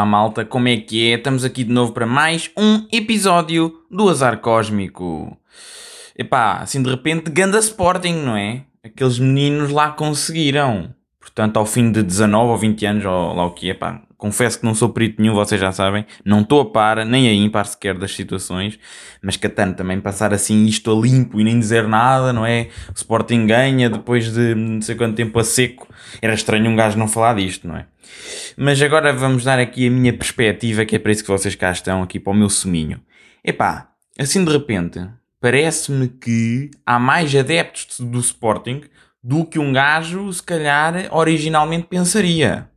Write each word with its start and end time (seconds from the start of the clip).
Olá 0.00 0.06
malta, 0.06 0.46
como 0.46 0.66
é 0.66 0.78
que 0.78 1.12
é? 1.12 1.16
Estamos 1.16 1.44
aqui 1.44 1.62
de 1.62 1.70
novo 1.70 1.92
para 1.92 2.06
mais 2.06 2.50
um 2.56 2.86
episódio 2.90 3.82
do 3.90 4.08
Azar 4.08 4.38
Cósmico. 4.38 5.36
Epá, 6.16 6.54
assim 6.54 6.82
de 6.82 6.88
repente, 6.88 7.30
ganda 7.30 7.58
Sporting, 7.58 8.14
não 8.14 8.34
é? 8.34 8.64
Aqueles 8.82 9.18
meninos 9.18 9.70
lá 9.70 9.90
conseguiram. 9.90 10.94
Portanto, 11.20 11.58
ao 11.58 11.66
fim 11.66 11.92
de 11.92 12.02
19 12.02 12.50
ou 12.50 12.56
20 12.56 12.86
anos, 12.86 13.04
ou 13.04 13.34
lá 13.34 13.44
o 13.44 13.50
que 13.50 13.68
é, 13.68 13.74
pá, 13.74 14.00
confesso 14.20 14.60
que 14.60 14.64
não 14.64 14.74
sou 14.74 14.90
perito 14.90 15.20
nenhum, 15.20 15.34
vocês 15.34 15.60
já 15.60 15.72
sabem, 15.72 16.04
não 16.24 16.42
estou 16.42 16.60
a 16.60 16.64
par, 16.66 17.04
nem 17.04 17.28
a 17.28 17.32
ímpar 17.32 17.66
sequer 17.66 17.98
das 17.98 18.14
situações, 18.14 18.78
mas 19.22 19.36
Catano 19.36 19.74
também 19.74 20.00
passar 20.00 20.32
assim 20.32 20.66
isto 20.66 20.92
a 20.92 21.00
limpo 21.00 21.40
e 21.40 21.44
nem 21.44 21.58
dizer 21.58 21.88
nada, 21.88 22.32
não 22.32 22.46
é? 22.46 22.68
O 22.88 22.92
Sporting 22.94 23.46
ganha 23.46 23.88
depois 23.88 24.32
de 24.32 24.54
não 24.54 24.80
sei 24.80 24.94
quanto 24.94 25.16
tempo 25.16 25.38
a 25.38 25.44
seco, 25.44 25.88
era 26.20 26.34
estranho 26.34 26.70
um 26.70 26.76
gajo 26.76 26.98
não 26.98 27.08
falar 27.08 27.34
disto, 27.34 27.66
não 27.66 27.76
é? 27.76 27.86
Mas 28.56 28.80
agora 28.82 29.12
vamos 29.12 29.44
dar 29.44 29.58
aqui 29.58 29.88
a 29.88 29.90
minha 29.90 30.12
perspectiva, 30.12 30.84
que 30.84 30.96
é 30.96 30.98
para 30.98 31.12
isso 31.12 31.24
que 31.24 31.30
vocês 31.30 31.54
cá 31.54 31.72
estão, 31.72 32.02
aqui 32.02 32.20
para 32.20 32.32
o 32.32 32.36
meu 32.36 32.50
suminho. 32.50 33.00
Epá, 33.42 33.88
assim 34.18 34.44
de 34.44 34.52
repente, 34.52 35.00
parece-me 35.40 36.08
que 36.08 36.70
há 36.84 36.98
mais 36.98 37.34
adeptos 37.34 37.98
do 38.00 38.20
Sporting 38.20 38.82
do 39.22 39.44
que 39.44 39.58
um 39.58 39.72
gajo, 39.72 40.32
se 40.32 40.42
calhar, 40.42 41.08
originalmente 41.10 41.86
pensaria. 41.86 42.68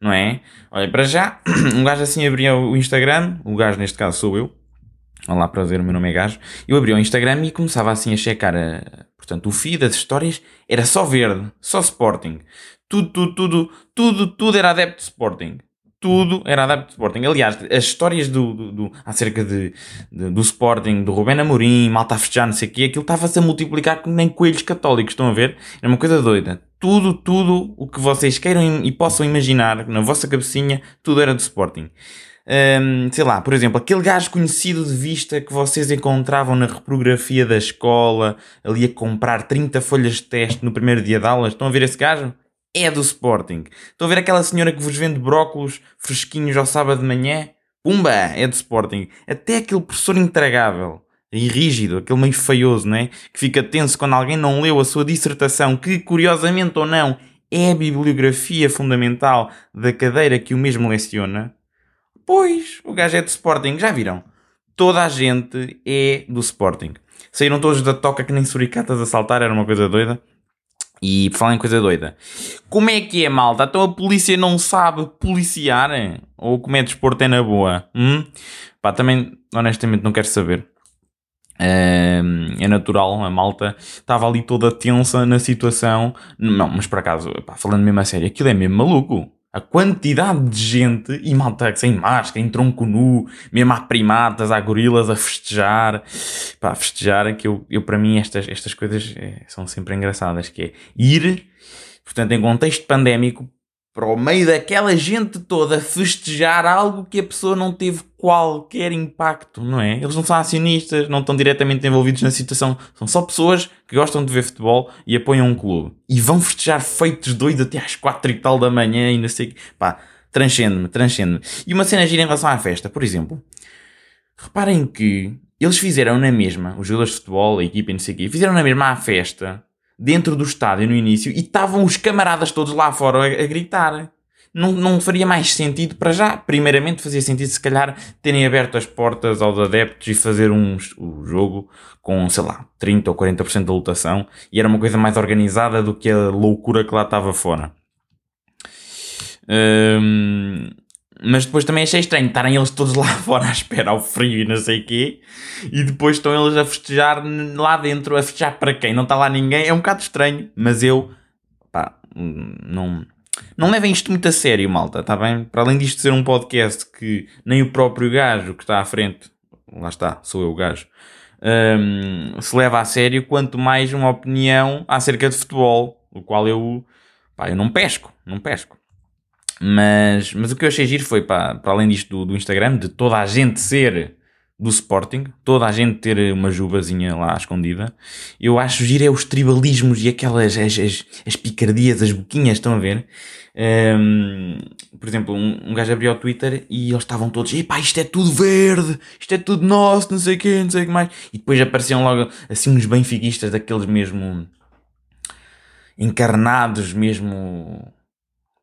Não 0.00 0.12
é? 0.12 0.40
Olha, 0.70 0.90
para 0.90 1.02
já, 1.02 1.40
um 1.74 1.84
gajo 1.84 2.02
assim 2.02 2.26
abria 2.26 2.56
o 2.56 2.76
Instagram, 2.76 3.38
o 3.44 3.54
gajo 3.54 3.78
neste 3.78 3.98
caso 3.98 4.18
sou 4.18 4.36
eu, 4.36 4.54
Olá, 5.28 5.46
prazer, 5.46 5.80
o 5.80 5.84
meu 5.84 5.92
nome 5.92 6.08
é 6.08 6.12
Gajo. 6.14 6.38
Eu 6.66 6.78
abri 6.78 6.94
o 6.94 6.98
Instagram 6.98 7.44
e 7.44 7.50
começava 7.50 7.90
assim 7.90 8.14
a 8.14 8.16
checar, 8.16 8.56
a, 8.56 9.04
portanto, 9.18 9.48
o 9.48 9.52
feed, 9.52 9.84
as 9.84 9.94
histórias, 9.94 10.40
era 10.66 10.86
só 10.86 11.04
verde, 11.04 11.46
só 11.60 11.78
Sporting. 11.80 12.40
Tudo, 12.88 13.10
tudo, 13.10 13.34
tudo, 13.34 13.70
tudo, 13.94 14.26
tudo 14.28 14.58
era 14.58 14.70
adepto 14.70 14.96
de 14.96 15.02
Sporting 15.02 15.58
tudo 16.00 16.42
era 16.46 16.64
adepto 16.64 16.86
de 16.86 16.92
Sporting. 16.92 17.24
Aliás, 17.26 17.58
as 17.70 17.84
histórias 17.84 18.26
do, 18.26 18.54
do, 18.54 18.72
do 18.72 18.92
acerca 19.04 19.44
de, 19.44 19.74
de, 20.10 20.30
do 20.30 20.40
Sporting, 20.40 21.04
do 21.04 21.12
Rubén 21.12 21.38
Amorim, 21.38 21.90
malta 21.90 22.14
a 22.14 22.18
festejar, 22.18 22.46
não 22.46 22.54
sei 22.54 22.68
o 22.68 22.70
quê, 22.70 22.84
aquilo 22.84 23.02
estava-se 23.02 23.38
a 23.38 23.42
multiplicar 23.42 24.00
como 24.02 24.16
nem 24.16 24.28
coelhos 24.28 24.62
católicos, 24.62 25.12
estão 25.12 25.28
a 25.28 25.32
ver? 25.32 25.56
Era 25.80 25.92
uma 25.92 25.98
coisa 25.98 26.22
doida. 26.22 26.60
Tudo, 26.80 27.12
tudo 27.12 27.74
o 27.76 27.86
que 27.86 28.00
vocês 28.00 28.38
queiram 28.38 28.82
e 28.82 28.90
possam 28.90 29.26
imaginar 29.26 29.86
na 29.86 30.00
vossa 30.00 30.26
cabecinha, 30.26 30.80
tudo 31.02 31.20
era 31.20 31.34
do 31.34 31.40
Sporting. 31.40 31.90
Um, 32.46 33.12
sei 33.12 33.22
lá, 33.22 33.40
por 33.42 33.52
exemplo, 33.52 33.78
aquele 33.78 34.02
gajo 34.02 34.30
conhecido 34.30 34.82
de 34.84 34.94
vista 34.94 35.40
que 35.40 35.52
vocês 35.52 35.90
encontravam 35.90 36.56
na 36.56 36.66
reprografia 36.66 37.44
da 37.44 37.58
escola, 37.58 38.36
ali 38.64 38.86
a 38.86 38.88
comprar 38.88 39.42
30 39.42 39.80
folhas 39.82 40.14
de 40.14 40.22
teste 40.22 40.64
no 40.64 40.72
primeiro 40.72 41.02
dia 41.02 41.20
de 41.20 41.26
aulas, 41.26 41.52
estão 41.52 41.68
a 41.68 41.70
ver 41.70 41.82
esse 41.82 41.98
gajo? 41.98 42.32
É 42.74 42.90
do 42.90 43.00
Sporting. 43.00 43.64
Estão 43.90 44.06
a 44.06 44.08
ver 44.08 44.18
aquela 44.18 44.42
senhora 44.42 44.72
que 44.72 44.82
vos 44.82 44.96
vende 44.96 45.18
brócolos 45.18 45.80
fresquinhos 45.98 46.56
ao 46.56 46.66
sábado 46.66 47.00
de 47.00 47.06
manhã? 47.06 47.48
Pumba, 47.82 48.10
é 48.10 48.46
do 48.46 48.52
Sporting. 48.52 49.08
Até 49.26 49.58
aquele 49.58 49.80
professor 49.80 50.16
intragável 50.16 51.02
e 51.32 51.48
rígido, 51.48 51.98
aquele 51.98 52.18
meio 52.18 52.32
feioso, 52.32 52.88
né? 52.88 53.08
Que 53.32 53.40
fica 53.40 53.62
tenso 53.62 53.96
quando 53.98 54.14
alguém 54.14 54.36
não 54.36 54.60
leu 54.60 54.78
a 54.78 54.84
sua 54.84 55.04
dissertação, 55.04 55.76
que 55.76 55.98
curiosamente 55.98 56.78
ou 56.78 56.86
não 56.86 57.16
é 57.50 57.72
a 57.72 57.74
bibliografia 57.74 58.70
fundamental 58.70 59.50
da 59.74 59.92
cadeira 59.92 60.38
que 60.38 60.54
o 60.54 60.58
mesmo 60.58 60.88
leciona. 60.88 61.54
Pois, 62.24 62.80
o 62.84 62.92
gajo 62.92 63.16
é 63.16 63.22
do 63.22 63.28
Sporting, 63.28 63.78
já 63.78 63.90
viram? 63.90 64.22
Toda 64.76 65.04
a 65.04 65.08
gente 65.08 65.80
é 65.84 66.24
do 66.28 66.40
Sporting. 66.40 66.94
Saíram 67.32 67.60
todos 67.60 67.82
da 67.82 67.92
toca 67.92 68.24
que 68.24 68.32
nem 68.32 68.44
suricatas 68.44 69.00
a 69.00 69.06
saltar, 69.06 69.42
era 69.42 69.52
uma 69.52 69.64
coisa 69.64 69.88
doida. 69.88 70.20
E 71.02 71.30
falar 71.32 71.54
em 71.54 71.58
coisa 71.58 71.80
doida, 71.80 72.14
como 72.68 72.90
é 72.90 73.00
que 73.00 73.24
é, 73.24 73.28
malta? 73.28 73.64
Então 73.64 73.82
a 73.82 73.88
polícia 73.88 74.36
não 74.36 74.58
sabe 74.58 75.08
policiar? 75.18 75.90
Ou 76.36 76.60
como 76.60 76.76
é 76.76 76.82
desporto 76.82 77.24
é 77.24 77.28
na 77.28 77.42
boa? 77.42 77.88
Hum? 77.94 78.24
Pá, 78.82 78.92
também, 78.92 79.32
honestamente, 79.54 80.02
não 80.02 80.12
quero 80.12 80.26
saber. 80.26 80.66
É, 81.58 82.22
é 82.58 82.68
natural, 82.68 83.22
a 83.22 83.30
malta 83.30 83.76
estava 83.78 84.26
ali 84.26 84.42
toda 84.42 84.70
tensa 84.72 85.24
na 85.24 85.38
situação. 85.38 86.14
Não, 86.38 86.68
mas 86.68 86.86
por 86.86 86.98
acaso, 86.98 87.30
pá, 87.46 87.54
falando 87.56 87.82
mesmo 87.82 88.00
a 88.00 88.04
sério, 88.04 88.26
aquilo 88.26 88.48
é 88.50 88.54
mesmo 88.54 88.76
maluco 88.76 89.39
a 89.52 89.60
quantidade 89.60 90.48
de 90.48 90.58
gente 90.58 91.20
e 91.24 91.34
malta 91.34 91.74
sem 91.74 91.94
máscara, 91.94 92.44
em 92.44 92.48
tronco 92.48 92.86
nu, 92.86 93.26
mesmo 93.52 93.72
há 93.72 93.80
primatas, 93.80 94.52
há 94.52 94.60
gorilas 94.60 95.10
a 95.10 95.16
festejar, 95.16 96.02
pá, 96.60 96.70
a 96.70 96.74
festejar, 96.74 97.36
que 97.36 97.48
eu, 97.48 97.66
eu 97.68 97.82
para 97.82 97.98
mim 97.98 98.18
estas, 98.18 98.48
estas 98.48 98.74
coisas 98.74 99.12
é, 99.16 99.42
são 99.48 99.66
sempre 99.66 99.94
engraçadas, 99.94 100.48
que 100.48 100.62
é 100.62 100.72
ir, 100.96 101.46
portanto, 102.04 102.32
em 102.32 102.40
contexto 102.40 102.86
pandémico, 102.86 103.48
para 103.92 104.06
o 104.06 104.16
meio 104.16 104.46
daquela 104.46 104.96
gente 104.96 105.40
toda 105.40 105.80
festejar 105.80 106.64
algo 106.64 107.04
que 107.04 107.18
a 107.18 107.22
pessoa 107.24 107.56
não 107.56 107.72
teve 107.72 108.02
qualquer 108.16 108.92
impacto, 108.92 109.62
não 109.62 109.80
é? 109.80 109.96
Eles 109.96 110.14
não 110.14 110.22
são 110.22 110.36
acionistas, 110.36 111.08
não 111.08 111.20
estão 111.20 111.34
diretamente 111.34 111.86
envolvidos 111.86 112.22
na 112.22 112.30
situação, 112.30 112.78
são 112.94 113.06
só 113.08 113.22
pessoas 113.22 113.68
que 113.88 113.96
gostam 113.96 114.24
de 114.24 114.32
ver 114.32 114.44
futebol 114.44 114.90
e 115.06 115.16
apoiam 115.16 115.48
um 115.48 115.54
clube. 115.54 115.92
E 116.08 116.20
vão 116.20 116.40
festejar 116.40 116.80
feitos 116.80 117.34
doidos 117.34 117.66
até 117.66 117.78
às 117.78 117.96
quatro 117.96 118.30
e 118.30 118.34
tal 118.34 118.58
da 118.58 118.70
manhã 118.70 119.10
e 119.10 119.18
não 119.18 119.28
sei 119.28 119.48
o 119.48 119.48
quê. 119.50 119.56
Pá, 119.76 119.98
transcende-me, 120.30 120.88
transcende-me. 120.88 121.40
E 121.66 121.74
uma 121.74 121.84
cena 121.84 122.06
gira 122.06 122.22
em 122.22 122.26
relação 122.26 122.48
à 122.48 122.58
festa, 122.58 122.88
por 122.88 123.02
exemplo. 123.02 123.42
Reparem 124.36 124.86
que 124.86 125.34
eles 125.58 125.78
fizeram 125.78 126.16
na 126.18 126.30
mesma, 126.30 126.76
os 126.78 126.86
jogadores 126.86 127.12
de 127.12 127.18
futebol, 127.18 127.58
a 127.58 127.64
equipa 127.64 127.90
e 127.90 127.94
não 127.94 127.98
sei 127.98 128.14
o 128.14 128.16
quê, 128.16 128.28
fizeram 128.28 128.52
na 128.52 128.62
mesma 128.62 128.86
a 128.86 128.96
festa 128.96 129.62
dentro 130.00 130.34
do 130.34 130.42
estádio 130.42 130.88
no 130.88 130.94
início 130.94 131.30
e 131.30 131.40
estavam 131.40 131.84
os 131.84 131.98
camaradas 131.98 132.50
todos 132.50 132.72
lá 132.72 132.90
fora 132.90 133.18
a, 133.18 133.26
a 133.26 133.46
gritar. 133.46 134.10
Não, 134.52 134.72
não 134.72 135.00
faria 135.00 135.26
mais 135.26 135.54
sentido 135.54 135.94
para 135.94 136.10
já. 136.10 136.36
Primeiramente, 136.36 137.02
fazia 137.02 137.20
sentido 137.20 137.48
se 137.48 137.60
calhar 137.60 137.96
terem 138.22 138.46
aberto 138.46 138.78
as 138.78 138.86
portas 138.86 139.42
aos 139.42 139.58
adeptos 139.58 140.08
e 140.08 140.14
fazer 140.14 140.50
um, 140.50 140.76
o 140.96 141.24
jogo 141.24 141.68
com, 142.00 142.28
sei 142.30 142.42
lá, 142.42 142.66
30 142.78 143.10
ou 143.10 143.16
40% 143.16 143.64
da 143.64 143.72
lotação 143.72 144.26
e 144.50 144.58
era 144.58 144.66
uma 144.66 144.78
coisa 144.78 144.96
mais 144.96 145.16
organizada 145.16 145.82
do 145.82 145.94
que 145.94 146.10
a 146.10 146.30
loucura 146.30 146.82
que 146.82 146.94
lá 146.94 147.02
estava 147.02 147.32
fora. 147.32 147.72
Hum, 149.48 150.70
mas 151.22 151.44
depois 151.44 151.64
também 151.64 151.82
achei 151.82 152.00
estranho 152.00 152.28
estarem 152.28 152.56
eles 152.56 152.70
todos 152.70 152.94
lá 152.94 153.06
fora 153.24 153.46
à 153.46 153.52
espera 153.52 153.90
ao 153.90 154.00
frio 154.00 154.40
e 154.40 154.44
não 154.44 154.56
sei 154.56 154.80
o 154.80 154.86
quê. 154.86 155.20
E 155.70 155.82
depois 155.84 156.16
estão 156.16 156.34
eles 156.34 156.56
a 156.56 156.64
festejar 156.64 157.22
lá 157.54 157.76
dentro. 157.76 158.16
A 158.16 158.22
festejar 158.22 158.58
para 158.58 158.74
quem? 158.74 158.94
Não 158.94 159.02
está 159.02 159.16
lá 159.16 159.28
ninguém. 159.28 159.66
É 159.66 159.72
um 159.72 159.78
bocado 159.78 160.00
estranho. 160.00 160.50
Mas 160.56 160.82
eu, 160.82 161.10
pá, 161.70 161.94
não, 162.14 163.04
não 163.56 163.70
levem 163.70 163.92
isto 163.92 164.10
muito 164.10 164.26
a 164.28 164.32
sério, 164.32 164.68
malta, 164.68 165.00
está 165.00 165.16
bem? 165.16 165.44
Para 165.44 165.62
além 165.62 165.78
disto 165.78 166.00
ser 166.00 166.12
um 166.12 166.24
podcast 166.24 166.86
que 166.90 167.28
nem 167.44 167.62
o 167.62 167.70
próprio 167.70 168.10
gajo 168.10 168.54
que 168.54 168.62
está 168.62 168.80
à 168.80 168.84
frente, 168.84 169.30
lá 169.72 169.88
está, 169.88 170.18
sou 170.22 170.42
eu 170.42 170.50
o 170.50 170.54
gajo, 170.54 170.86
um, 171.42 172.40
se 172.40 172.54
leva 172.56 172.80
a 172.80 172.84
sério, 172.84 173.26
quanto 173.26 173.58
mais 173.58 173.92
uma 173.92 174.10
opinião 174.10 174.84
acerca 174.88 175.28
de 175.28 175.36
futebol, 175.36 176.02
o 176.10 176.22
qual 176.22 176.46
eu, 176.46 176.84
pá, 177.36 177.48
eu 177.48 177.56
não 177.56 177.68
pesco, 177.68 178.12
não 178.26 178.38
pesco. 178.38 178.79
Mas, 179.62 180.32
mas 180.32 180.50
o 180.50 180.56
que 180.56 180.64
eu 180.64 180.68
achei 180.68 180.86
giro 180.86 181.04
foi, 181.04 181.20
pá, 181.22 181.54
para 181.54 181.72
além 181.72 181.88
disto 181.88 182.08
do, 182.08 182.24
do 182.24 182.36
Instagram, 182.36 182.78
de 182.78 182.88
toda 182.88 183.18
a 183.18 183.26
gente 183.26 183.60
ser 183.60 184.16
do 184.58 184.68
Sporting, 184.68 185.24
toda 185.42 185.64
a 185.66 185.72
gente 185.72 185.98
ter 186.00 186.32
uma 186.32 186.50
jubazinha 186.50 187.16
lá 187.16 187.34
escondida. 187.34 187.94
Eu 188.38 188.58
acho 188.58 188.84
giro 188.84 189.04
é 189.04 189.10
os 189.10 189.24
tribalismos 189.24 190.02
e 190.02 190.08
aquelas 190.08 190.56
as, 190.56 190.78
as, 190.78 191.04
as 191.26 191.36
picardias, 191.36 192.02
as 192.02 192.12
boquinhas, 192.12 192.58
estão 192.58 192.74
a 192.74 192.78
ver? 192.78 193.06
Um, 193.56 194.58
por 194.98 195.08
exemplo, 195.08 195.34
um, 195.34 195.70
um 195.70 195.74
gajo 195.74 195.92
abriu 195.92 196.12
o 196.12 196.14
Twitter 196.14 196.66
e 196.68 196.90
eles 196.90 197.02
estavam 197.02 197.30
todos, 197.30 197.52
epá, 197.54 197.78
isto 197.78 197.98
é 198.00 198.04
tudo 198.04 198.30
verde, 198.32 198.98
isto 199.18 199.34
é 199.34 199.38
tudo 199.38 199.66
nosso, 199.66 200.12
não 200.12 200.18
sei 200.18 200.36
o 200.36 200.38
quê, 200.38 200.62
não 200.62 200.70
sei 200.70 200.82
o 200.82 200.86
que 200.86 200.92
mais. 200.92 201.08
E 201.32 201.38
depois 201.38 201.60
apareciam 201.60 202.04
logo 202.04 202.30
assim 202.48 202.70
uns 202.70 202.84
benfiquistas 202.86 203.50
daqueles 203.50 203.86
mesmo 203.86 204.46
encarnados, 205.98 206.92
mesmo 206.92 207.92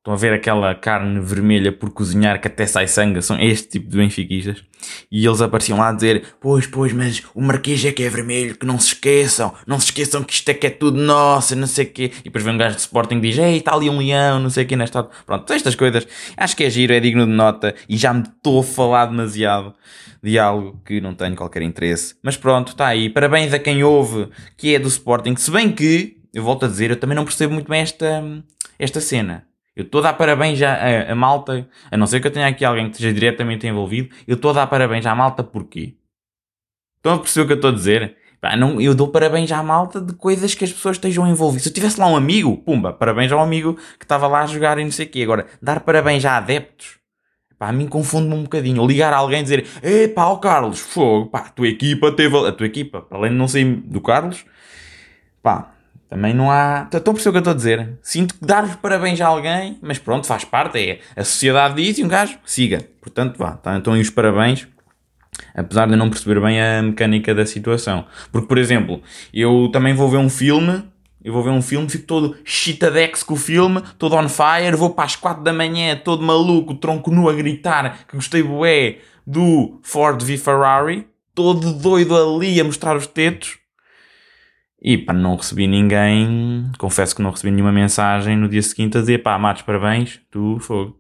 Estão 0.07 0.15
a 0.15 0.18
ver 0.18 0.31
aquela 0.31 0.74
carne 0.74 1.19
vermelha 1.19 1.69
por 1.69 1.89
cozinhar 1.89 2.39
que 2.39 2.48
até 2.48 2.65
sai 2.65 2.88
sangue? 2.88 3.21
São 3.21 3.38
este 3.38 3.68
tipo 3.68 3.89
de 3.89 3.98
benfiquistas. 3.98 4.63
E 5.12 5.25
eles 5.25 5.42
apareciam 5.42 5.77
lá 5.80 5.89
a 5.89 5.92
dizer: 5.92 6.24
Pois, 6.39 6.65
pois, 6.65 6.94
mas 6.94 7.24
o 7.36 7.42
Marquês 7.42 7.83
é 7.83 7.92
que 7.92 8.04
é 8.04 8.09
vermelho, 8.09 8.56
que 8.56 8.65
não 8.65 8.80
se 8.80 8.94
esqueçam, 8.94 9.54
não 9.68 9.77
se 9.77 9.88
esqueçam 9.88 10.24
que 10.24 10.31
isto 10.31 10.48
é 10.48 10.54
que 10.54 10.65
é 10.65 10.69
tudo 10.69 10.98
nosso, 10.98 11.57
não 11.57 11.68
sei 11.68 11.83
o 11.83 11.89
quê. 11.89 12.12
E 12.21 12.24
depois 12.24 12.42
vem 12.42 12.54
um 12.54 12.57
gajo 12.57 12.75
de 12.75 12.81
Sporting 12.83 13.15
e 13.15 13.19
diz: 13.19 13.38
Ei, 13.38 13.57
está 13.57 13.75
ali 13.75 13.89
um 13.89 13.98
leão, 13.98 14.39
não 14.39 14.50
sei 14.50 14.63
o 14.63 14.68
quê, 14.68 14.77
nesta. 14.77 15.04
Pronto, 15.25 15.51
estas 15.51 15.75
coisas. 15.75 16.07
Acho 16.38 16.56
que 16.56 16.63
é 16.63 16.69
giro, 16.69 16.94
é 16.94 17.01
digno 17.01 17.25
de 17.25 17.33
nota 17.33 17.75
e 17.89 17.98
já 17.98 18.13
me 18.13 18.21
estou 18.21 18.62
a 18.62 18.63
falar 18.63 19.07
demasiado 19.07 19.74
de 20.24 20.39
algo 20.39 20.81
que 20.86 21.01
não 21.01 21.13
tenho 21.13 21.36
qualquer 21.36 21.63
interesse. 21.63 22.15
Mas 22.24 22.38
pronto, 22.38 22.69
está 22.69 22.88
aí. 22.88 23.10
Parabéns 23.10 23.53
a 23.53 23.60
quem 23.60 23.83
ouve 23.83 24.30
que 24.56 24.74
é 24.74 24.80
do 24.80 24.88
Sporting. 24.88 25.36
Se 25.36 25.51
bem 25.51 25.69
que, 25.69 26.15
eu 26.33 26.44
volto 26.44 26.65
a 26.65 26.69
dizer, 26.69 26.92
eu 26.92 26.98
também 26.98 27.13
não 27.13 27.25
percebo 27.25 27.53
muito 27.53 27.68
bem 27.68 27.81
esta, 27.81 28.24
esta 28.80 29.01
cena 29.01 29.46
eu 29.77 29.83
estou 29.83 30.00
a 30.00 30.06
dar 30.06 30.13
parabéns 30.13 30.59
a, 30.62 31.12
a, 31.12 31.15
malta, 31.15 31.68
a 31.91 31.95
não 31.95 32.07
ser 32.07 32.19
que 32.19 32.25
eu 32.25 32.31
tenha 32.31 32.47
aqui 32.47 32.65
alguém 32.65 32.85
que 32.85 32.95
esteja 32.95 33.13
diretamente 33.13 33.68
envolvido, 33.68 34.09
eu 34.27 34.35
estou 34.35 34.50
a 34.50 34.53
dar 34.56 34.68
parabéns 34.68 35.06
à 35.06 35.13
malta 35.13 35.44
porquê? 35.44 35.94
Estão 36.97 37.13
a 37.13 37.19
perceber 37.19 37.44
o 37.44 37.47
que 37.47 37.53
eu 37.53 37.57
estou 37.57 37.69
a 37.69 37.74
dizer? 37.74 38.18
Pá, 38.41 38.56
não, 38.56 38.81
eu 38.81 38.95
dou 38.95 39.07
parabéns 39.07 39.51
à 39.51 39.62
malta 39.62 40.01
de 40.01 40.13
coisas 40.13 40.56
que 40.56 40.65
as 40.65 40.74
pessoas 40.74 40.97
estejam 40.97 41.27
envolvidas. 41.27 41.63
Se 41.63 41.69
eu 41.69 41.74
tivesse 41.74 42.00
lá 42.00 42.07
um 42.07 42.15
amigo, 42.15 42.57
pumba, 42.57 42.91
parabéns 42.91 43.31
ao 43.31 43.39
amigo 43.39 43.75
que 44.00 44.06
estava 44.06 44.27
lá 44.27 44.41
a 44.41 44.47
jogar 44.47 44.79
e 44.79 44.83
não 44.83 44.91
sei 44.91 45.06
o 45.06 45.09
quê. 45.09 45.21
Agora, 45.21 45.45
dar 45.62 45.81
parabéns 45.81 46.25
a 46.25 46.38
adeptos, 46.38 46.97
Pá, 47.57 47.69
a 47.69 47.71
mim 47.71 47.88
confunde-me 47.88 48.35
um 48.35 48.44
bocadinho. 48.44 48.85
Ligar 48.85 49.12
a 49.13 49.18
alguém 49.18 49.39
e 49.39 49.44
dizer, 49.44 49.65
epá, 49.81 50.27
o 50.27 50.38
Carlos, 50.38 50.79
fogo, 50.79 51.27
pá, 51.27 51.39
a 51.39 51.50
tua 51.50 51.68
equipa 51.68 52.12
teve. 52.12 52.38
A 52.47 52.51
tua 52.51 52.68
equipa, 52.68 53.07
além 53.09 53.31
de 53.31 53.38
não 53.38 53.47
ser 53.47 53.65
do 53.65 54.00
Carlos, 54.00 54.45
pá, 55.41 55.71
também 56.09 56.33
não 56.33 56.50
há. 56.50 56.88
Estão 56.92 57.12
a 57.12 57.13
perceber 57.13 57.30
o 57.30 57.31
que 57.31 57.38
eu 57.38 57.39
estou 57.39 57.51
a 57.51 57.56
dizer? 57.56 57.98
Sinto 58.01 58.36
que 58.36 58.45
dar 58.45 58.63
os 58.63 58.75
parabéns 58.75 59.19
a 59.19 59.27
alguém, 59.27 59.77
mas 59.81 60.00
pronto, 60.00 60.25
faz 60.25 60.44
parte, 60.44 60.80
é 60.80 61.00
a 61.15 61.24
sociedade 61.24 61.81
diz 61.81 61.98
e 61.98 62.04
um 62.04 62.07
gajo 62.07 62.38
siga. 62.45 62.88
Portanto, 63.01 63.38
vá, 63.38 63.51
tá, 63.51 63.75
então 63.75 63.94
aí 63.94 64.01
os 64.01 64.09
parabéns, 64.09 64.68
apesar 65.54 65.86
de 65.86 65.94
eu 65.94 65.98
não 65.98 66.09
perceber 66.09 66.39
bem 66.39 66.62
a 66.62 66.81
mecânica 66.81 67.36
da 67.36 67.45
situação. 67.45 68.06
Porque, 68.31 68.48
por 68.48 68.57
exemplo, 68.57 69.01
eu 69.33 69.69
também 69.71 69.94
vou 69.94 70.09
ver 70.09 70.18
um 70.18 70.30
filme, 70.30 70.83
eu 71.24 71.33
vou 71.33 71.44
ver 71.44 71.50
um 71.50 71.62
filme, 71.62 71.89
fico 71.89 72.06
todo 72.06 72.38
chitadex 72.45 73.21
com 73.24 73.33
o 73.33 73.38
filme, 73.38 73.81
todo 74.00 74.15
on 74.15 74.30
fire, 74.30 74.75
vou 74.77 74.92
para 74.92 75.06
as 75.06 75.15
4 75.15 75.44
da 75.44 75.51
manhã, 75.51 76.00
todo 76.01 76.24
maluco, 76.24 76.74
tronco 76.75 77.12
nu 77.12 77.27
a 77.30 77.33
gritar 77.33 78.06
que 78.07 78.15
gostei 78.15 78.42
bué 78.42 79.00
do 79.25 79.80
Ford 79.83 80.24
v 80.24 80.38
Ferrari, 80.38 81.06
todo 81.36 81.74
doido 81.74 82.15
ali 82.15 82.62
a 82.62 82.63
mostrar 82.63 82.95
os 82.95 83.07
tetos 83.07 83.57
e 84.81 84.97
pá, 84.97 85.13
não 85.13 85.35
recebi 85.35 85.68
ninguém, 85.68 86.71
confesso 86.77 87.15
que 87.15 87.21
não 87.21 87.31
recebi 87.31 87.51
nenhuma 87.51 87.71
mensagem 87.71 88.38
no 88.38 88.47
dia 88.47 88.62
seguinte 88.62 88.97
a 88.97 89.01
dizer 89.01 89.24
pá, 89.24 89.38
Matos, 89.38 89.63
parabéns, 89.63 90.19
tu 90.29 90.59
fogo. 90.59 90.97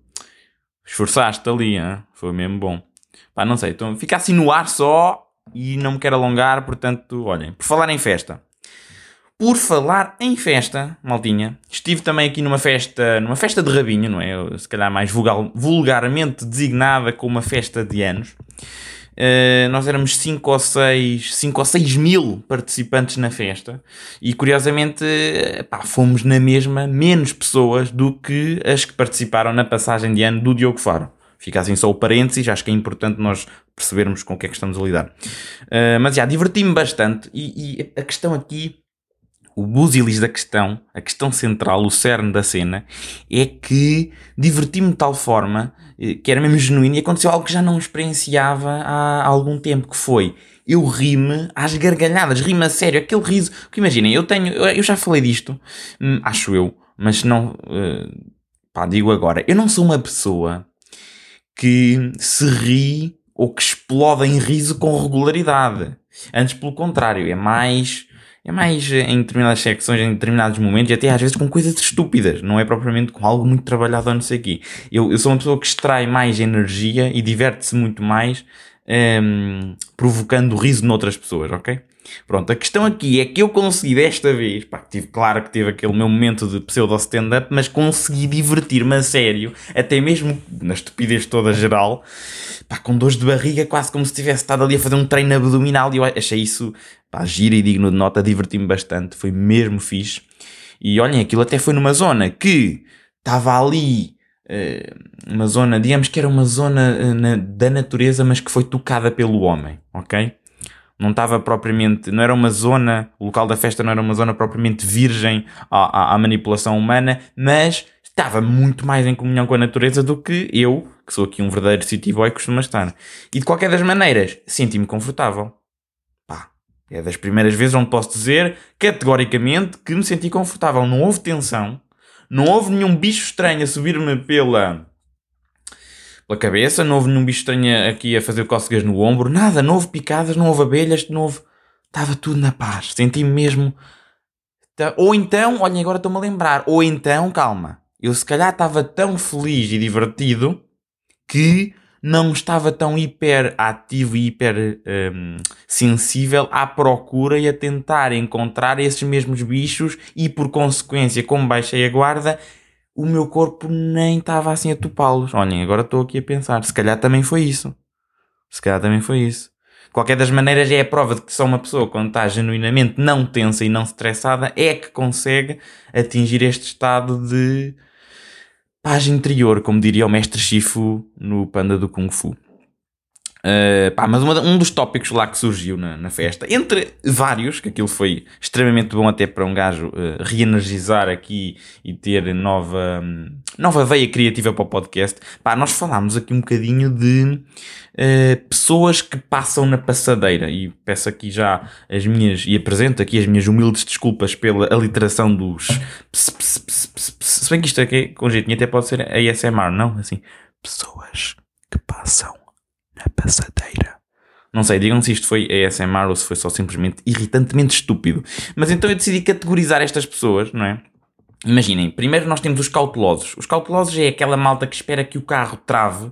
Esforçaste 0.85 1.47
ali, 1.49 1.75
hein? 1.75 1.97
foi 2.13 2.31
mesmo 2.31 2.59
bom. 2.59 2.81
Pá, 3.35 3.45
não 3.45 3.57
sei, 3.57 3.71
então 3.71 3.95
fica 3.97 4.15
assim 4.15 4.33
no 4.33 4.51
ar 4.51 4.67
só 4.67 5.27
e 5.53 5.77
não 5.77 5.93
me 5.93 5.99
quero 5.99 6.15
alongar, 6.15 6.65
portanto, 6.65 7.25
olhem, 7.25 7.53
por 7.53 7.65
falar 7.65 7.89
em 7.89 7.97
festa. 7.97 8.41
Por 9.39 9.55
falar 9.55 10.15
em 10.19 10.35
festa, 10.35 10.97
maltinha, 11.03 11.59
estive 11.69 12.01
também 12.01 12.27
aqui 12.27 12.41
numa 12.41 12.57
festa, 12.57 13.19
numa 13.19 13.35
festa 13.35 13.61
de 13.61 13.71
rabinho, 13.71 14.09
não 14.09 14.19
é? 14.19 14.57
Se 14.57 14.67
calhar 14.67 14.91
mais 14.91 15.11
vulgar, 15.11 15.35
vulgarmente 15.53 16.43
designada 16.43 17.13
como 17.13 17.35
uma 17.35 17.41
festa 17.43 17.85
de 17.85 18.01
anos. 18.01 18.35
Uh, 19.17 19.67
nós 19.69 19.87
éramos 19.87 20.15
5 20.15 20.51
ou 20.51 20.59
6 20.59 21.35
5 21.35 21.59
ou 21.59 21.65
6 21.65 21.95
mil 21.95 22.43
participantes 22.47 23.17
na 23.17 23.31
festa 23.31 23.83
e 24.21 24.31
curiosamente 24.31 25.03
pá, 25.71 25.79
fomos 25.79 26.23
na 26.23 26.39
mesma 26.39 26.85
menos 26.85 27.33
pessoas 27.33 27.89
do 27.89 28.13
que 28.13 28.61
as 28.63 28.85
que 28.85 28.93
participaram 28.93 29.51
na 29.51 29.65
passagem 29.65 30.13
de 30.13 30.21
ano 30.21 30.39
do 30.39 30.53
Diogo 30.53 30.79
Faro. 30.79 31.11
Fica 31.39 31.59
assim 31.59 31.75
só 31.75 31.89
o 31.89 31.95
parênteses, 31.95 32.47
acho 32.47 32.63
que 32.63 32.71
é 32.71 32.73
importante 32.73 33.19
nós 33.19 33.47
percebermos 33.75 34.23
com 34.23 34.33
o 34.33 34.37
que 34.37 34.47
é 34.47 34.49
que 34.49 34.55
estamos 34.55 34.77
a 34.77 34.81
lidar. 34.81 35.05
Uh, 35.63 35.99
mas 36.01 36.15
já, 36.15 36.25
diverti-me 36.25 36.73
bastante 36.73 37.29
e, 37.33 37.79
e, 37.79 37.99
a 37.99 38.03
questão 38.03 38.33
aqui, 38.33 38.75
o 39.57 39.65
busilis 39.65 40.19
da 40.19 40.29
questão, 40.29 40.79
a 40.93 41.01
questão 41.01 41.31
central, 41.31 41.83
o 41.83 41.89
cerne 41.89 42.31
da 42.31 42.43
cena, 42.43 42.85
é 43.27 43.43
que 43.43 44.11
diverti-me 44.37 44.91
de 44.91 44.95
tal 44.95 45.15
forma 45.15 45.73
eh, 45.99 46.13
que 46.13 46.31
era 46.31 46.39
mesmo 46.39 46.59
genuíno 46.59 46.93
e 46.93 46.99
aconteceu 46.99 47.31
algo 47.31 47.43
que 47.43 47.51
já 47.51 47.59
não 47.59 47.75
experienciava 47.79 48.69
há 48.69 49.25
algum 49.25 49.57
tempo, 49.57 49.87
que 49.87 49.97
foi 49.97 50.35
eu 50.67 50.85
ri-me 50.85 51.49
às 51.55 51.75
gargalhadas, 51.75 52.39
ri-me 52.39 52.65
a 52.65 52.69
sério, 52.69 52.99
aquele 52.99 53.23
riso, 53.23 53.49
que 53.71 53.79
imaginem, 53.79 54.13
eu 54.13 54.23
tenho, 54.23 54.53
eu 54.53 54.83
já 54.83 54.95
falei 54.95 55.21
disto, 55.21 55.59
hum, 55.99 56.19
acho 56.21 56.53
eu, 56.53 56.77
mas 56.95 57.23
não, 57.23 57.55
uh, 57.65 58.31
pá, 58.71 58.85
digo 58.85 59.11
agora, 59.11 59.43
eu 59.47 59.55
não 59.55 59.67
sou 59.67 59.83
uma 59.83 59.97
pessoa 59.97 60.67
que 61.55 62.11
se 62.19 62.47
ri 62.47 63.15
ou 63.33 63.51
que 63.51 63.63
explode 63.63 64.25
em 64.25 64.37
riso 64.37 64.77
com 64.77 65.01
regularidade. 65.01 65.95
Antes, 66.33 66.53
pelo 66.55 66.73
contrário, 66.73 67.27
é 67.27 67.35
mais 67.35 68.06
é 68.47 68.51
mais 68.51 68.89
em 68.89 69.17
determinadas 69.17 69.59
secções, 69.59 69.99
em 69.99 70.13
determinados 70.13 70.57
momentos, 70.57 70.89
e 70.89 70.93
até 70.93 71.09
às 71.09 71.19
vezes 71.19 71.35
com 71.35 71.49
coisas 71.49 71.77
estúpidas, 71.77 72.41
não 72.41 72.57
é 72.57 72.63
propriamente 72.63 73.11
com 73.11 73.27
algo 73.27 73.45
muito 73.45 73.63
trabalhado 73.63 74.07
ou 74.07 74.13
não 74.13 74.21
sei 74.21 74.37
o 74.37 74.41
quê. 74.41 74.61
Eu, 74.89 75.11
eu 75.11 75.17
sou 75.17 75.33
uma 75.33 75.37
pessoa 75.37 75.59
que 75.59 75.67
extrai 75.67 76.07
mais 76.07 76.39
energia 76.39 77.11
e 77.13 77.21
diverte-se 77.21 77.75
muito 77.75 78.01
mais 78.01 78.45
um, 78.87 78.93
ehm, 78.93 79.75
provocando 79.97 80.55
riso 80.55 80.85
noutras 80.85 81.17
pessoas, 81.17 81.51
ok? 81.51 81.81
Pronto, 82.27 82.51
a 82.51 82.55
questão 82.55 82.85
aqui 82.85 83.19
é 83.19 83.25
que 83.25 83.41
eu 83.41 83.49
consegui 83.49 83.95
desta 83.95 84.33
vez, 84.33 84.65
pá, 84.65 84.79
tive, 84.79 85.07
claro 85.07 85.43
que 85.43 85.49
teve 85.49 85.69
aquele 85.69 85.93
meu 85.93 86.09
momento 86.09 86.47
de 86.47 86.59
pseudo 86.59 86.95
stand-up, 86.95 87.47
mas 87.49 87.67
consegui 87.67 88.27
divertir-me 88.27 88.95
a 88.95 89.03
sério, 89.03 89.53
até 89.73 89.99
mesmo 90.01 90.41
na 90.61 90.73
estupidez 90.73 91.25
toda 91.25 91.53
geral, 91.53 92.03
pá, 92.67 92.77
com 92.77 92.97
dores 92.97 93.17
de 93.17 93.25
barriga, 93.25 93.65
quase 93.65 93.91
como 93.91 94.05
se 94.05 94.13
tivesse 94.13 94.43
estado 94.43 94.63
ali 94.63 94.75
a 94.75 94.79
fazer 94.79 94.95
um 94.95 95.05
treino 95.05 95.35
abdominal, 95.35 95.93
e 95.93 95.97
eu 95.97 96.03
achei 96.03 96.41
isso, 96.41 96.73
pá, 97.09 97.25
giro 97.25 97.55
e 97.55 97.61
digno 97.61 97.89
de 97.91 97.97
nota, 97.97 98.21
diverti-me 98.21 98.67
bastante, 98.67 99.15
foi 99.15 99.31
mesmo 99.31 99.79
fixe. 99.79 100.21
E 100.81 100.99
olhem, 100.99 101.21
aquilo 101.21 101.41
até 101.41 101.57
foi 101.57 101.73
numa 101.73 101.93
zona 101.93 102.29
que 102.29 102.83
estava 103.17 103.59
ali, 103.59 104.15
uh, 104.49 105.33
uma 105.33 105.47
zona, 105.47 105.79
digamos 105.79 106.07
que 106.07 106.19
era 106.19 106.27
uma 106.27 106.45
zona 106.45 107.13
na, 107.13 107.35
da 107.35 107.69
natureza, 107.69 108.23
mas 108.23 108.39
que 108.39 108.51
foi 108.51 108.63
tocada 108.63 109.09
pelo 109.09 109.39
homem, 109.41 109.79
ok? 109.93 110.33
Não 110.99 111.11
estava 111.11 111.39
propriamente, 111.39 112.11
não 112.11 112.23
era 112.23 112.33
uma 112.33 112.49
zona, 112.49 113.11
o 113.19 113.25
local 113.25 113.45
da 113.45 113.55
festa 113.55 113.83
não 113.83 113.91
era 113.91 114.01
uma 114.01 114.13
zona 114.13 114.33
propriamente 114.33 114.85
virgem 114.85 115.45
à, 115.69 115.99
à, 115.99 116.15
à, 116.15 116.17
manipulação 116.17 116.77
humana, 116.77 117.19
mas 117.35 117.85
estava 118.03 118.41
muito 118.41 118.85
mais 118.85 119.05
em 119.05 119.13
comunhão 119.13 119.45
com 119.45 119.53
a 119.53 119.59
natureza 119.59 120.01
do 120.01 120.17
que 120.17 120.49
eu, 120.51 120.87
que 121.05 121.13
sou 121.13 121.25
aqui 121.25 121.41
um 121.41 121.49
verdadeiro 121.49 121.85
city 121.85 122.11
boy, 122.11 122.31
costuma 122.31 122.61
estar. 122.61 122.95
E 123.33 123.39
de 123.39 123.45
qualquer 123.45 123.69
das 123.69 123.81
maneiras, 123.81 124.39
senti-me 124.47 124.87
confortável. 124.87 125.53
Pá, 126.25 126.49
é 126.89 127.01
das 127.01 127.15
primeiras 127.15 127.53
vezes 127.53 127.75
onde 127.75 127.91
posso 127.91 128.09
dizer, 128.09 128.57
categoricamente, 128.79 129.77
que 129.77 129.93
me 129.93 130.03
senti 130.03 130.31
confortável. 130.31 130.85
Não 130.87 131.01
houve 131.01 131.19
tensão, 131.19 131.79
não 132.27 132.45
houve 132.45 132.71
nenhum 132.71 132.95
bicho 132.95 133.23
estranho 133.25 133.61
a 133.61 133.67
subir-me 133.67 134.17
pela 134.17 134.87
pela 136.27 136.39
cabeça, 136.39 136.83
não 136.83 136.95
houve 136.95 137.07
nenhum 137.07 137.23
bicho 137.23 137.39
estranho 137.39 137.89
aqui 137.89 138.15
a 138.17 138.21
fazer 138.21 138.45
cócegas 138.45 138.83
no 138.83 138.99
ombro, 138.99 139.29
nada, 139.29 139.63
não 139.63 139.75
houve 139.75 139.87
picadas, 139.87 140.35
não 140.35 140.47
houve 140.47 140.63
abelhas, 140.63 141.07
não 141.09 141.21
houve. 141.21 141.39
Estava 141.85 142.15
tudo 142.15 142.37
na 142.37 142.51
paz, 142.51 142.93
senti-me 142.93 143.29
mesmo. 143.29 143.73
Ou 144.97 145.15
então, 145.15 145.61
olhem, 145.61 145.81
agora 145.81 145.97
estou-me 145.97 146.17
a 146.17 146.21
lembrar, 146.21 146.63
ou 146.67 146.83
então, 146.83 147.31
calma, 147.31 147.79
eu 147.99 148.13
se 148.13 148.25
calhar 148.25 148.49
estava 148.49 148.83
tão 148.83 149.17
feliz 149.17 149.71
e 149.71 149.79
divertido 149.79 150.61
que 151.27 151.73
não 152.03 152.31
estava 152.31 152.71
tão 152.71 152.97
hiper 152.97 153.55
ativo 153.57 154.15
e 154.15 154.27
hiper 154.27 154.79
um, 155.13 155.37
sensível 155.67 156.47
à 156.51 156.67
procura 156.67 157.39
e 157.39 157.47
a 157.47 157.53
tentar 157.53 158.11
encontrar 158.11 158.79
esses 158.79 159.01
mesmos 159.01 159.41
bichos 159.41 159.97
e 160.15 160.29
por 160.29 160.49
consequência, 160.49 161.23
como 161.23 161.47
baixei 161.47 161.85
a 161.85 161.89
guarda, 161.89 162.39
o 162.97 163.05
meu 163.05 163.27
corpo 163.27 163.67
nem 163.69 164.17
estava 164.17 164.51
assim 164.51 164.71
a 164.71 164.75
topá-los. 164.75 165.31
Olhem, 165.35 165.61
agora 165.61 165.83
estou 165.83 166.01
aqui 166.01 166.17
a 166.17 166.21
pensar. 166.21 166.63
Se 166.63 166.73
calhar 166.73 166.99
também 166.99 167.21
foi 167.21 167.43
isso. 167.43 167.75
Se 168.49 168.59
calhar 168.59 168.81
também 168.81 169.01
foi 169.01 169.19
isso. 169.19 169.51
Qualquer 169.93 170.17
das 170.17 170.31
maneiras, 170.31 170.71
é 170.71 170.79
a 170.79 170.85
prova 170.85 171.13
de 171.13 171.21
que 171.21 171.31
só 171.31 171.45
uma 171.45 171.59
pessoa, 171.59 171.87
quando 171.87 172.07
está 172.07 172.27
genuinamente 172.27 172.95
não 172.97 173.23
tensa 173.23 173.63
e 173.63 173.69
não 173.69 173.83
estressada, 173.83 174.51
é 174.55 174.73
que 174.73 174.89
consegue 174.89 175.59
atingir 175.93 176.41
este 176.41 176.65
estado 176.65 177.27
de 177.27 177.75
paz 178.81 179.05
interior, 179.07 179.61
como 179.61 179.79
diria 179.79 180.05
o 180.05 180.09
mestre 180.09 180.39
Shifu 180.39 181.05
no 181.15 181.45
Panda 181.45 181.77
do 181.77 181.87
Kung 181.87 182.09
Fu. 182.09 182.35
Uh, 183.37 183.91
pá, 183.91 184.07
mas 184.07 184.23
uma, 184.23 184.41
um 184.41 184.57
dos 184.57 184.71
tópicos 184.71 185.11
lá 185.11 185.27
que 185.27 185.37
surgiu 185.37 185.77
na, 185.77 185.95
na, 185.95 186.09
festa, 186.09 186.47
entre 186.49 186.93
vários, 187.05 187.59
que 187.59 187.69
aquilo 187.69 187.87
foi 187.87 188.25
extremamente 188.41 188.95
bom 188.95 189.07
até 189.07 189.27
para 189.27 189.45
um 189.45 189.53
gajo 189.53 189.87
uh, 189.87 190.21
reenergizar 190.21 191.07
aqui 191.07 191.55
e 191.85 191.93
ter 191.93 192.33
nova, 192.33 192.99
um, 193.03 193.29
nova 193.57 193.85
veia 193.85 194.09
criativa 194.09 194.51
para 194.51 194.63
o 194.63 194.65
podcast, 194.65 195.19
pá, 195.43 195.55
nós 195.55 195.71
falámos 195.71 196.17
aqui 196.17 196.33
um 196.33 196.39
bocadinho 196.39 196.89
de 196.89 197.39
uh, 197.93 198.47
pessoas 198.49 199.01
que 199.01 199.17
passam 199.17 199.65
na 199.65 199.77
passadeira 199.77 200.49
e 200.49 200.69
peço 200.83 201.07
aqui 201.07 201.29
já 201.29 201.69
as 201.89 202.05
minhas, 202.07 202.43
e 202.47 202.55
apresento 202.55 203.01
aqui 203.01 203.19
as 203.19 203.27
minhas 203.27 203.47
humildes 203.47 203.85
desculpas 203.85 204.33
pela 204.33 204.67
aliteração 204.73 205.33
dos 205.33 205.67
ps, 206.11 206.65
se 207.19 207.49
bem 207.49 207.61
que 207.61 207.67
isto 207.67 207.79
aqui 207.79 208.07
com 208.09 208.29
jeitinho 208.29 208.55
até 208.55 208.65
pode 208.65 208.87
ser 208.87 209.01
ASMR, 209.01 209.71
não? 209.71 209.97
Assim, 209.99 210.21
pessoas 210.61 211.35
que 211.71 211.77
passam 211.79 212.46
passadeira. 213.09 213.97
Não 214.53 214.63
sei, 214.63 214.79
digam 214.79 215.01
se 215.01 215.11
isto 215.11 215.27
foi 215.27 215.47
ASMR 215.65 216.07
ou 216.07 216.15
se 216.15 216.25
foi 216.25 216.35
só 216.35 216.49
simplesmente 216.49 216.97
irritantemente 217.05 217.75
estúpido. 217.75 218.23
Mas 218.55 218.71
então 218.71 218.89
eu 218.89 218.95
decidi 218.95 219.21
categorizar 219.21 219.81
estas 219.81 220.05
pessoas, 220.05 220.51
não 220.51 220.65
é? 220.65 220.81
Imaginem, 221.45 221.91
primeiro 221.91 222.27
nós 222.27 222.39
temos 222.39 222.59
os 222.59 222.67
cautelosos. 222.67 223.35
Os 223.37 223.45
cautelosos 223.45 223.97
é 223.97 224.07
aquela 224.07 224.35
malta 224.35 224.65
que 224.65 224.75
espera 224.75 225.03
que 225.03 225.17
o 225.17 225.21
carro 225.21 225.57
trave. 225.57 226.05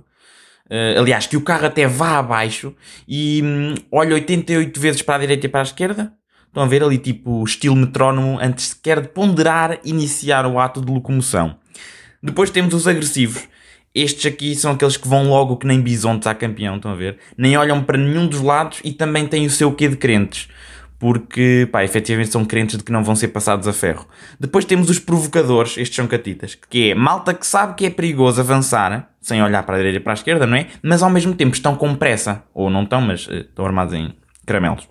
Uh, 0.68 0.98
aliás, 0.98 1.26
que 1.26 1.36
o 1.36 1.40
carro 1.40 1.66
até 1.66 1.86
vá 1.86 2.18
abaixo 2.18 2.74
e 3.06 3.40
hum, 3.42 3.74
olha 3.90 4.14
88 4.14 4.80
vezes 4.80 5.02
para 5.02 5.16
a 5.16 5.18
direita 5.18 5.46
e 5.46 5.48
para 5.48 5.60
a 5.60 5.62
esquerda. 5.62 6.12
Estão 6.46 6.62
a 6.62 6.66
ver 6.66 6.82
ali, 6.82 6.98
tipo, 6.98 7.44
estilo 7.44 7.76
metrónomo, 7.76 8.38
antes 8.40 8.68
sequer 8.68 9.00
de 9.00 9.08
ponderar 9.08 9.78
iniciar 9.84 10.46
o 10.46 10.58
ato 10.58 10.80
de 10.80 10.90
locomoção. 10.90 11.58
Depois 12.22 12.50
temos 12.50 12.72
os 12.72 12.88
agressivos, 12.88 13.46
estes 14.02 14.26
aqui 14.26 14.54
são 14.54 14.72
aqueles 14.72 14.96
que 14.96 15.08
vão 15.08 15.28
logo 15.28 15.56
que 15.56 15.66
nem 15.66 15.80
bisontes 15.80 16.26
à 16.26 16.34
campeão, 16.34 16.76
estão 16.76 16.90
a 16.90 16.94
ver? 16.94 17.18
Nem 17.36 17.56
olham 17.56 17.82
para 17.82 17.96
nenhum 17.96 18.26
dos 18.26 18.40
lados 18.40 18.80
e 18.84 18.92
também 18.92 19.26
têm 19.26 19.46
o 19.46 19.50
seu 19.50 19.72
quê 19.72 19.88
de 19.88 19.96
crentes. 19.96 20.48
porque, 20.98 21.68
pá, 21.70 21.84
efetivamente 21.84 22.30
são 22.30 22.44
crentes 22.44 22.78
de 22.78 22.84
que 22.84 22.92
não 22.92 23.04
vão 23.04 23.14
ser 23.14 23.28
passados 23.28 23.68
a 23.68 23.72
ferro. 23.72 24.06
Depois 24.40 24.64
temos 24.64 24.88
os 24.88 24.98
provocadores, 24.98 25.76
estes 25.76 25.94
são 25.94 26.06
catitas, 26.06 26.56
que 26.70 26.90
é 26.90 26.94
malta 26.94 27.34
que 27.34 27.46
sabe 27.46 27.74
que 27.74 27.86
é 27.86 27.90
perigoso 27.90 28.40
avançar, 28.40 29.10
sem 29.20 29.42
olhar 29.42 29.62
para 29.64 29.74
a 29.74 29.78
direita 29.78 29.98
e 29.98 30.00
para 30.00 30.12
a 30.12 30.14
esquerda, 30.14 30.46
não 30.46 30.56
é? 30.56 30.68
Mas 30.82 31.02
ao 31.02 31.10
mesmo 31.10 31.34
tempo 31.34 31.54
estão 31.54 31.76
com 31.76 31.94
pressa, 31.94 32.44
ou 32.54 32.70
não 32.70 32.84
estão, 32.84 33.00
mas 33.00 33.26
uh, 33.26 33.34
estão 33.34 33.66
armados 33.66 33.92
em 33.92 34.14
caramelos. 34.46 34.88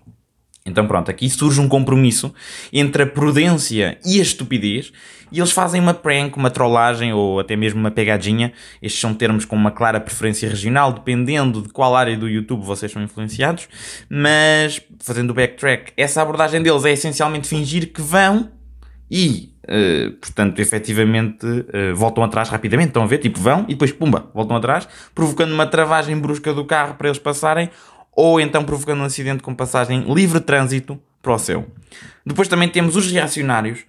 Então 0.67 0.88
pronto, 0.88 1.12
aqui 1.12 1.29
surge 1.29 1.62
um 1.62 1.69
compromisso 1.69 2.34
entre 2.74 3.03
a 3.03 3.05
prudência 3.05 4.00
e 4.03 4.19
a 4.19 4.24
estupidez 4.24 4.91
e 5.31 5.39
eles 5.39 5.51
fazem 5.51 5.79
uma 5.79 5.93
prank, 5.93 6.36
uma 6.38 6.50
trollagem 6.50 7.13
ou 7.13 7.39
até 7.39 7.55
mesmo 7.55 7.79
uma 7.79 7.91
pegadinha. 7.91 8.51
Estes 8.81 9.00
são 9.00 9.13
termos 9.13 9.45
com 9.45 9.55
uma 9.55 9.69
clara 9.69 10.00
preferência 10.00 10.50
regional, 10.50 10.91
dependendo 10.91 11.62
de 11.62 11.69
qual 11.69 11.95
área 11.95 12.17
do 12.17 12.27
YouTube 12.27 12.63
vocês 12.63 12.91
são 12.91 13.03
influenciados. 13.03 13.67
Mas, 14.10 14.81
fazendo 15.01 15.31
o 15.31 15.34
backtrack, 15.34 15.93
essa 15.95 16.22
abordagem 16.22 16.63
deles 16.63 16.84
é 16.84 16.91
essencialmente 16.91 17.48
fingir 17.48 17.91
que 17.91 18.01
vão 18.01 18.50
e, 19.10 19.53
uh, 19.65 20.12
portanto, 20.13 20.60
efetivamente 20.60 21.45
uh, 21.45 21.95
voltam 21.95 22.24
atrás 22.24 22.50
rapidamente. 22.50 22.88
Estão 22.88 23.03
a 23.03 23.07
ver? 23.07 23.19
Tipo, 23.19 23.39
vão 23.39 23.65
e 23.67 23.74
depois, 23.74 23.91
pumba, 23.91 24.31
voltam 24.34 24.57
atrás, 24.57 24.88
provocando 25.13 25.51
uma 25.51 25.67
travagem 25.67 26.17
brusca 26.17 26.53
do 26.53 26.65
carro 26.65 26.95
para 26.95 27.07
eles 27.07 27.19
passarem 27.19 27.69
ou 28.15 28.39
então 28.39 28.63
provocando 28.63 29.01
um 29.01 29.05
acidente 29.05 29.43
com 29.43 29.53
passagem 29.53 30.01
livre 30.13 30.39
trânsito 30.39 31.00
para 31.22 31.34
o 31.34 31.38
céu. 31.38 31.65
Depois 32.25 32.48
também 32.48 32.69
temos 32.69 32.95
os 32.95 33.12
reacionários. 33.12 33.84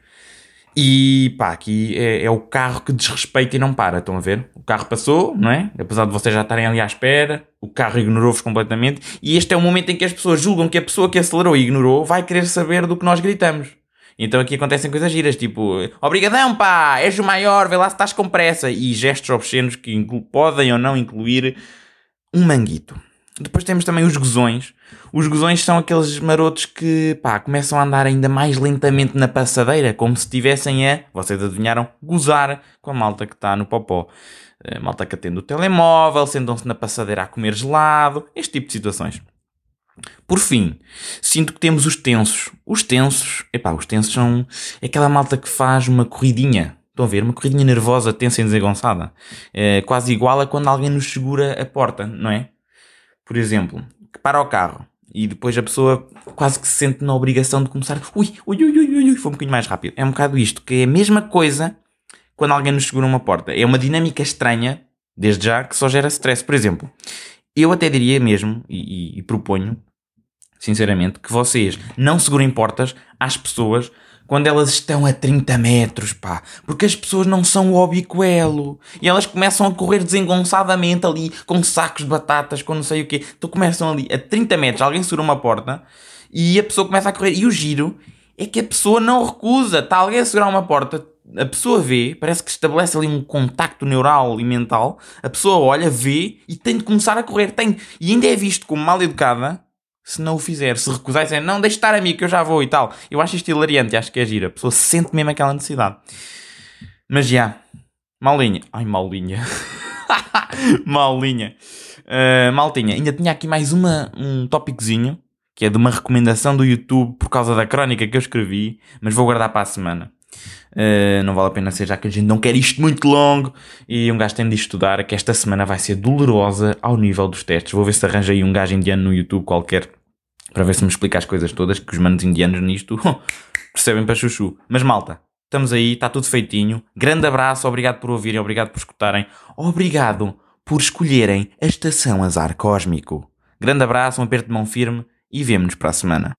E 0.78 1.34
pá, 1.38 1.52
aqui 1.52 1.96
é, 1.96 2.24
é, 2.24 2.30
o 2.30 2.38
carro 2.38 2.82
que 2.82 2.92
desrespeita 2.92 3.56
e 3.56 3.58
não 3.58 3.72
para. 3.72 3.98
Estão 3.98 4.14
a 4.14 4.20
ver? 4.20 4.46
O 4.54 4.62
carro 4.62 4.84
passou, 4.84 5.34
não 5.34 5.50
é? 5.50 5.70
Apesar 5.78 6.04
de 6.04 6.12
vocês 6.12 6.34
já 6.34 6.42
estarem 6.42 6.66
ali 6.66 6.78
à 6.78 6.84
espera, 6.84 7.48
o 7.62 7.68
carro 7.68 7.98
ignorou-vos 7.98 8.42
completamente. 8.42 9.18
E 9.22 9.38
este 9.38 9.54
é 9.54 9.56
o 9.56 9.60
momento 9.60 9.90
em 9.90 9.96
que 9.96 10.04
as 10.04 10.12
pessoas 10.12 10.38
julgam 10.38 10.68
que 10.68 10.76
a 10.76 10.82
pessoa 10.82 11.08
que 11.08 11.18
acelerou 11.18 11.56
e 11.56 11.60
ignorou 11.60 12.04
vai 12.04 12.22
querer 12.22 12.44
saber 12.44 12.86
do 12.86 12.94
que 12.94 13.06
nós 13.06 13.20
gritamos. 13.20 13.68
Então 14.18 14.38
aqui 14.38 14.54
acontecem 14.54 14.90
coisas 14.90 15.10
giras, 15.12 15.36
tipo, 15.36 15.78
obrigadão 16.00 16.54
pá, 16.54 16.98
és 17.00 17.18
o 17.18 17.24
maior, 17.24 17.68
vê 17.68 17.76
lá 17.76 17.88
se 17.88 17.94
estás 17.94 18.12
com 18.12 18.28
pressa. 18.28 18.70
E 18.70 18.92
gestos 18.92 19.30
obscenos 19.30 19.76
que 19.76 19.98
podem 20.30 20.72
ou 20.72 20.78
não 20.78 20.94
incluir 20.94 21.56
um 22.34 22.44
manguito. 22.44 22.94
Depois 23.38 23.64
temos 23.64 23.84
também 23.84 24.02
os 24.02 24.16
gozões. 24.16 24.72
Os 25.12 25.28
gozões 25.28 25.62
são 25.62 25.76
aqueles 25.76 26.18
marotos 26.18 26.64
que 26.64 27.18
pá, 27.22 27.38
começam 27.38 27.78
a 27.78 27.82
andar 27.82 28.06
ainda 28.06 28.30
mais 28.30 28.56
lentamente 28.56 29.16
na 29.16 29.28
passadeira, 29.28 29.92
como 29.92 30.16
se 30.16 30.24
estivessem 30.24 30.88
a, 30.88 31.00
vocês 31.12 31.42
adivinharam, 31.42 31.86
gozar 32.02 32.62
com 32.80 32.90
a 32.90 32.94
malta 32.94 33.26
que 33.26 33.34
está 33.34 33.54
no 33.54 33.66
popó. 33.66 34.08
A 34.64 34.80
malta 34.80 35.04
que 35.04 35.14
atende 35.14 35.38
o 35.38 35.42
telemóvel, 35.42 36.26
sentam-se 36.26 36.66
na 36.66 36.74
passadeira 36.74 37.24
a 37.24 37.26
comer 37.26 37.54
gelado, 37.54 38.26
este 38.34 38.52
tipo 38.52 38.68
de 38.68 38.72
situações. 38.72 39.20
Por 40.26 40.38
fim, 40.38 40.78
sinto 41.20 41.52
que 41.52 41.60
temos 41.60 41.84
os 41.84 41.94
tensos. 41.94 42.50
Os 42.64 42.82
tensos, 42.82 43.44
epá, 43.52 43.72
os 43.72 43.84
tensos 43.84 44.12
são 44.12 44.46
aquela 44.82 45.10
malta 45.10 45.36
que 45.36 45.48
faz 45.48 45.88
uma 45.88 46.06
corridinha. 46.06 46.76
Estão 46.88 47.04
a 47.04 47.08
ver? 47.08 47.22
Uma 47.22 47.34
corridinha 47.34 47.64
nervosa, 47.64 48.14
tensa 48.14 48.40
e 48.40 48.44
desengonçada. 48.44 49.12
É 49.52 49.82
quase 49.82 50.10
igual 50.12 50.40
a 50.40 50.46
quando 50.46 50.68
alguém 50.68 50.88
nos 50.88 51.12
segura 51.12 51.60
a 51.60 51.66
porta, 51.66 52.06
não 52.06 52.30
é? 52.30 52.48
Por 53.26 53.36
exemplo, 53.36 53.84
que 54.12 54.18
para 54.18 54.40
o 54.40 54.46
carro 54.46 54.86
e 55.12 55.26
depois 55.26 55.56
a 55.58 55.62
pessoa 55.62 56.08
quase 56.34 56.60
que 56.60 56.68
se 56.68 56.74
sente 56.74 57.04
na 57.04 57.14
obrigação 57.14 57.62
de 57.62 57.68
começar. 57.68 58.00
Ui, 58.14 58.34
ui, 58.46 58.64
ui, 58.64 58.78
ui, 58.78 59.10
ui, 59.10 59.16
foi 59.16 59.30
um 59.30 59.32
bocadinho 59.32 59.50
mais 59.50 59.66
rápido. 59.66 59.94
É 59.96 60.04
um 60.04 60.10
bocado 60.10 60.38
isto, 60.38 60.62
que 60.62 60.74
é 60.74 60.84
a 60.84 60.86
mesma 60.86 61.22
coisa 61.22 61.76
quando 62.36 62.52
alguém 62.52 62.72
nos 62.72 62.86
segura 62.86 63.06
uma 63.06 63.18
porta. 63.18 63.52
É 63.52 63.64
uma 63.64 63.78
dinâmica 63.78 64.22
estranha, 64.22 64.82
desde 65.16 65.46
já, 65.46 65.64
que 65.64 65.74
só 65.74 65.88
gera 65.88 66.08
stress. 66.08 66.44
Por 66.44 66.54
exemplo, 66.54 66.90
eu 67.56 67.72
até 67.72 67.88
diria 67.88 68.20
mesmo, 68.20 68.62
e, 68.68 69.16
e, 69.16 69.18
e 69.18 69.22
proponho, 69.22 69.76
sinceramente, 70.58 71.18
que 71.18 71.32
vocês 71.32 71.78
não 71.96 72.18
segurem 72.18 72.50
portas 72.50 72.94
às 73.18 73.36
pessoas 73.36 73.90
quando 74.26 74.46
elas 74.46 74.70
estão 74.70 75.06
a 75.06 75.12
30 75.12 75.56
metros, 75.58 76.12
pá. 76.12 76.42
Porque 76.64 76.84
as 76.84 76.96
pessoas 76.96 77.26
não 77.26 77.44
são 77.44 77.72
o 77.72 77.76
obicoelo. 77.76 78.78
E 79.00 79.08
elas 79.08 79.26
começam 79.26 79.66
a 79.66 79.74
correr 79.74 80.02
desengonçadamente 80.02 81.06
ali, 81.06 81.32
com 81.46 81.62
sacos 81.62 82.04
de 82.04 82.10
batatas, 82.10 82.62
com 82.62 82.74
não 82.74 82.82
sei 82.82 83.02
o 83.02 83.06
quê. 83.06 83.24
Então 83.36 83.48
começam 83.48 83.90
ali 83.90 84.08
a 84.12 84.18
30 84.18 84.56
metros, 84.56 84.82
alguém 84.82 85.02
segura 85.02 85.22
uma 85.22 85.36
porta 85.36 85.82
e 86.32 86.58
a 86.58 86.62
pessoa 86.62 86.86
começa 86.86 87.08
a 87.08 87.12
correr. 87.12 87.32
E 87.32 87.46
o 87.46 87.50
giro 87.50 87.96
é 88.36 88.46
que 88.46 88.60
a 88.60 88.64
pessoa 88.64 89.00
não 89.00 89.24
recusa. 89.24 89.78
Está 89.78 89.98
alguém 89.98 90.20
a 90.20 90.24
segurar 90.24 90.48
uma 90.48 90.62
porta, 90.62 91.04
a 91.36 91.44
pessoa 91.44 91.80
vê, 91.80 92.16
parece 92.18 92.42
que 92.42 92.50
estabelece 92.50 92.96
ali 92.96 93.06
um 93.06 93.22
contacto 93.22 93.84
neural 93.84 94.40
e 94.40 94.44
mental. 94.44 94.98
A 95.22 95.30
pessoa 95.30 95.58
olha, 95.58 95.90
vê 95.90 96.38
e 96.48 96.56
tem 96.56 96.78
de 96.78 96.84
começar 96.84 97.16
a 97.16 97.22
correr. 97.22 97.52
Tem. 97.52 97.76
E 98.00 98.12
ainda 98.12 98.26
é 98.26 98.36
visto 98.36 98.66
como 98.66 98.82
mal 98.82 99.02
educada 99.02 99.60
se 100.06 100.22
não 100.22 100.36
o 100.36 100.38
fizer, 100.38 100.78
se 100.78 100.88
recusar 100.88 101.22
e 101.22 101.24
dizer 101.24 101.40
não, 101.40 101.60
deixe 101.60 101.76
estar 101.76 101.92
a 101.92 102.00
mim 102.00 102.16
que 102.16 102.22
eu 102.22 102.28
já 102.28 102.40
vou 102.44 102.62
e 102.62 102.68
tal. 102.68 102.94
Eu 103.10 103.20
acho 103.20 103.34
isto 103.34 103.50
hilariante, 103.50 103.96
acho 103.96 104.12
que 104.12 104.20
é 104.20 104.24
gira. 104.24 104.46
A 104.46 104.50
pessoa 104.50 104.70
sente 104.70 105.12
mesmo 105.12 105.30
aquela 105.30 105.52
necessidade. 105.52 105.96
Mas 107.10 107.26
já, 107.26 107.56
malinha. 108.20 108.60
Ai, 108.72 108.84
malinha. 108.84 109.44
malinha. 110.86 111.56
Uh, 112.04 112.52
maltinha, 112.52 112.94
ainda 112.94 113.12
tinha 113.12 113.32
aqui 113.32 113.48
mais 113.48 113.72
uma, 113.72 114.12
um 114.16 114.46
tópicozinho, 114.46 115.18
que 115.56 115.64
é 115.64 115.68
de 115.68 115.76
uma 115.76 115.90
recomendação 115.90 116.56
do 116.56 116.64
YouTube 116.64 117.16
por 117.18 117.28
causa 117.28 117.56
da 117.56 117.66
crónica 117.66 118.06
que 118.06 118.16
eu 118.16 118.20
escrevi, 118.20 118.78
mas 119.00 119.12
vou 119.12 119.24
guardar 119.24 119.48
para 119.48 119.62
a 119.62 119.64
semana. 119.64 120.12
Uh, 120.72 121.24
não 121.24 121.34
vale 121.34 121.48
a 121.48 121.50
pena 121.50 121.70
ser, 121.72 121.86
já 121.86 121.96
que 121.96 122.06
a 122.06 122.10
gente 122.10 122.26
não 122.26 122.38
quer 122.38 122.54
isto 122.54 122.80
muito 122.80 123.08
longo 123.08 123.52
e 123.88 124.12
um 124.12 124.18
gajo 124.18 124.36
tem 124.36 124.48
de 124.48 124.54
estudar, 124.54 125.02
que 125.04 125.16
esta 125.16 125.34
semana 125.34 125.64
vai 125.64 125.80
ser 125.80 125.96
dolorosa 125.96 126.76
ao 126.80 126.96
nível 126.96 127.26
dos 127.26 127.42
testes. 127.42 127.72
Vou 127.72 127.84
ver 127.84 127.94
se 127.94 128.06
arranja 128.06 128.32
aí 128.32 128.44
um 128.44 128.52
gajo 128.52 128.74
indiano 128.74 129.02
no 129.02 129.14
YouTube 129.14 129.44
qualquer 129.44 129.95
para 130.56 130.64
ver 130.64 130.74
se 130.74 130.84
me 130.84 130.88
explica 130.88 131.18
as 131.18 131.26
coisas 131.26 131.52
todas, 131.52 131.78
que 131.78 131.92
os 131.92 131.98
manos 131.98 132.24
indianos 132.24 132.62
nisto 132.62 132.98
percebem 133.74 134.06
para 134.06 134.14
chuchu. 134.14 134.56
Mas 134.70 134.82
malta, 134.82 135.20
estamos 135.44 135.70
aí, 135.70 135.92
está 135.92 136.08
tudo 136.08 136.24
feitinho. 136.24 136.82
Grande 136.96 137.26
abraço, 137.26 137.68
obrigado 137.68 138.00
por 138.00 138.08
ouvirem, 138.08 138.40
obrigado 138.40 138.70
por 138.70 138.78
escutarem, 138.78 139.26
obrigado 139.54 140.34
por 140.64 140.80
escolherem 140.80 141.50
a 141.60 141.66
estação 141.66 142.24
Azar 142.24 142.56
Cósmico. 142.56 143.30
Grande 143.60 143.84
abraço, 143.84 144.22
um 144.22 144.24
aperto 144.24 144.46
de 144.46 144.54
mão 144.54 144.64
firme 144.64 145.04
e 145.30 145.44
vemo-nos 145.44 145.74
para 145.74 145.90
a 145.90 145.92
semana. 145.92 146.32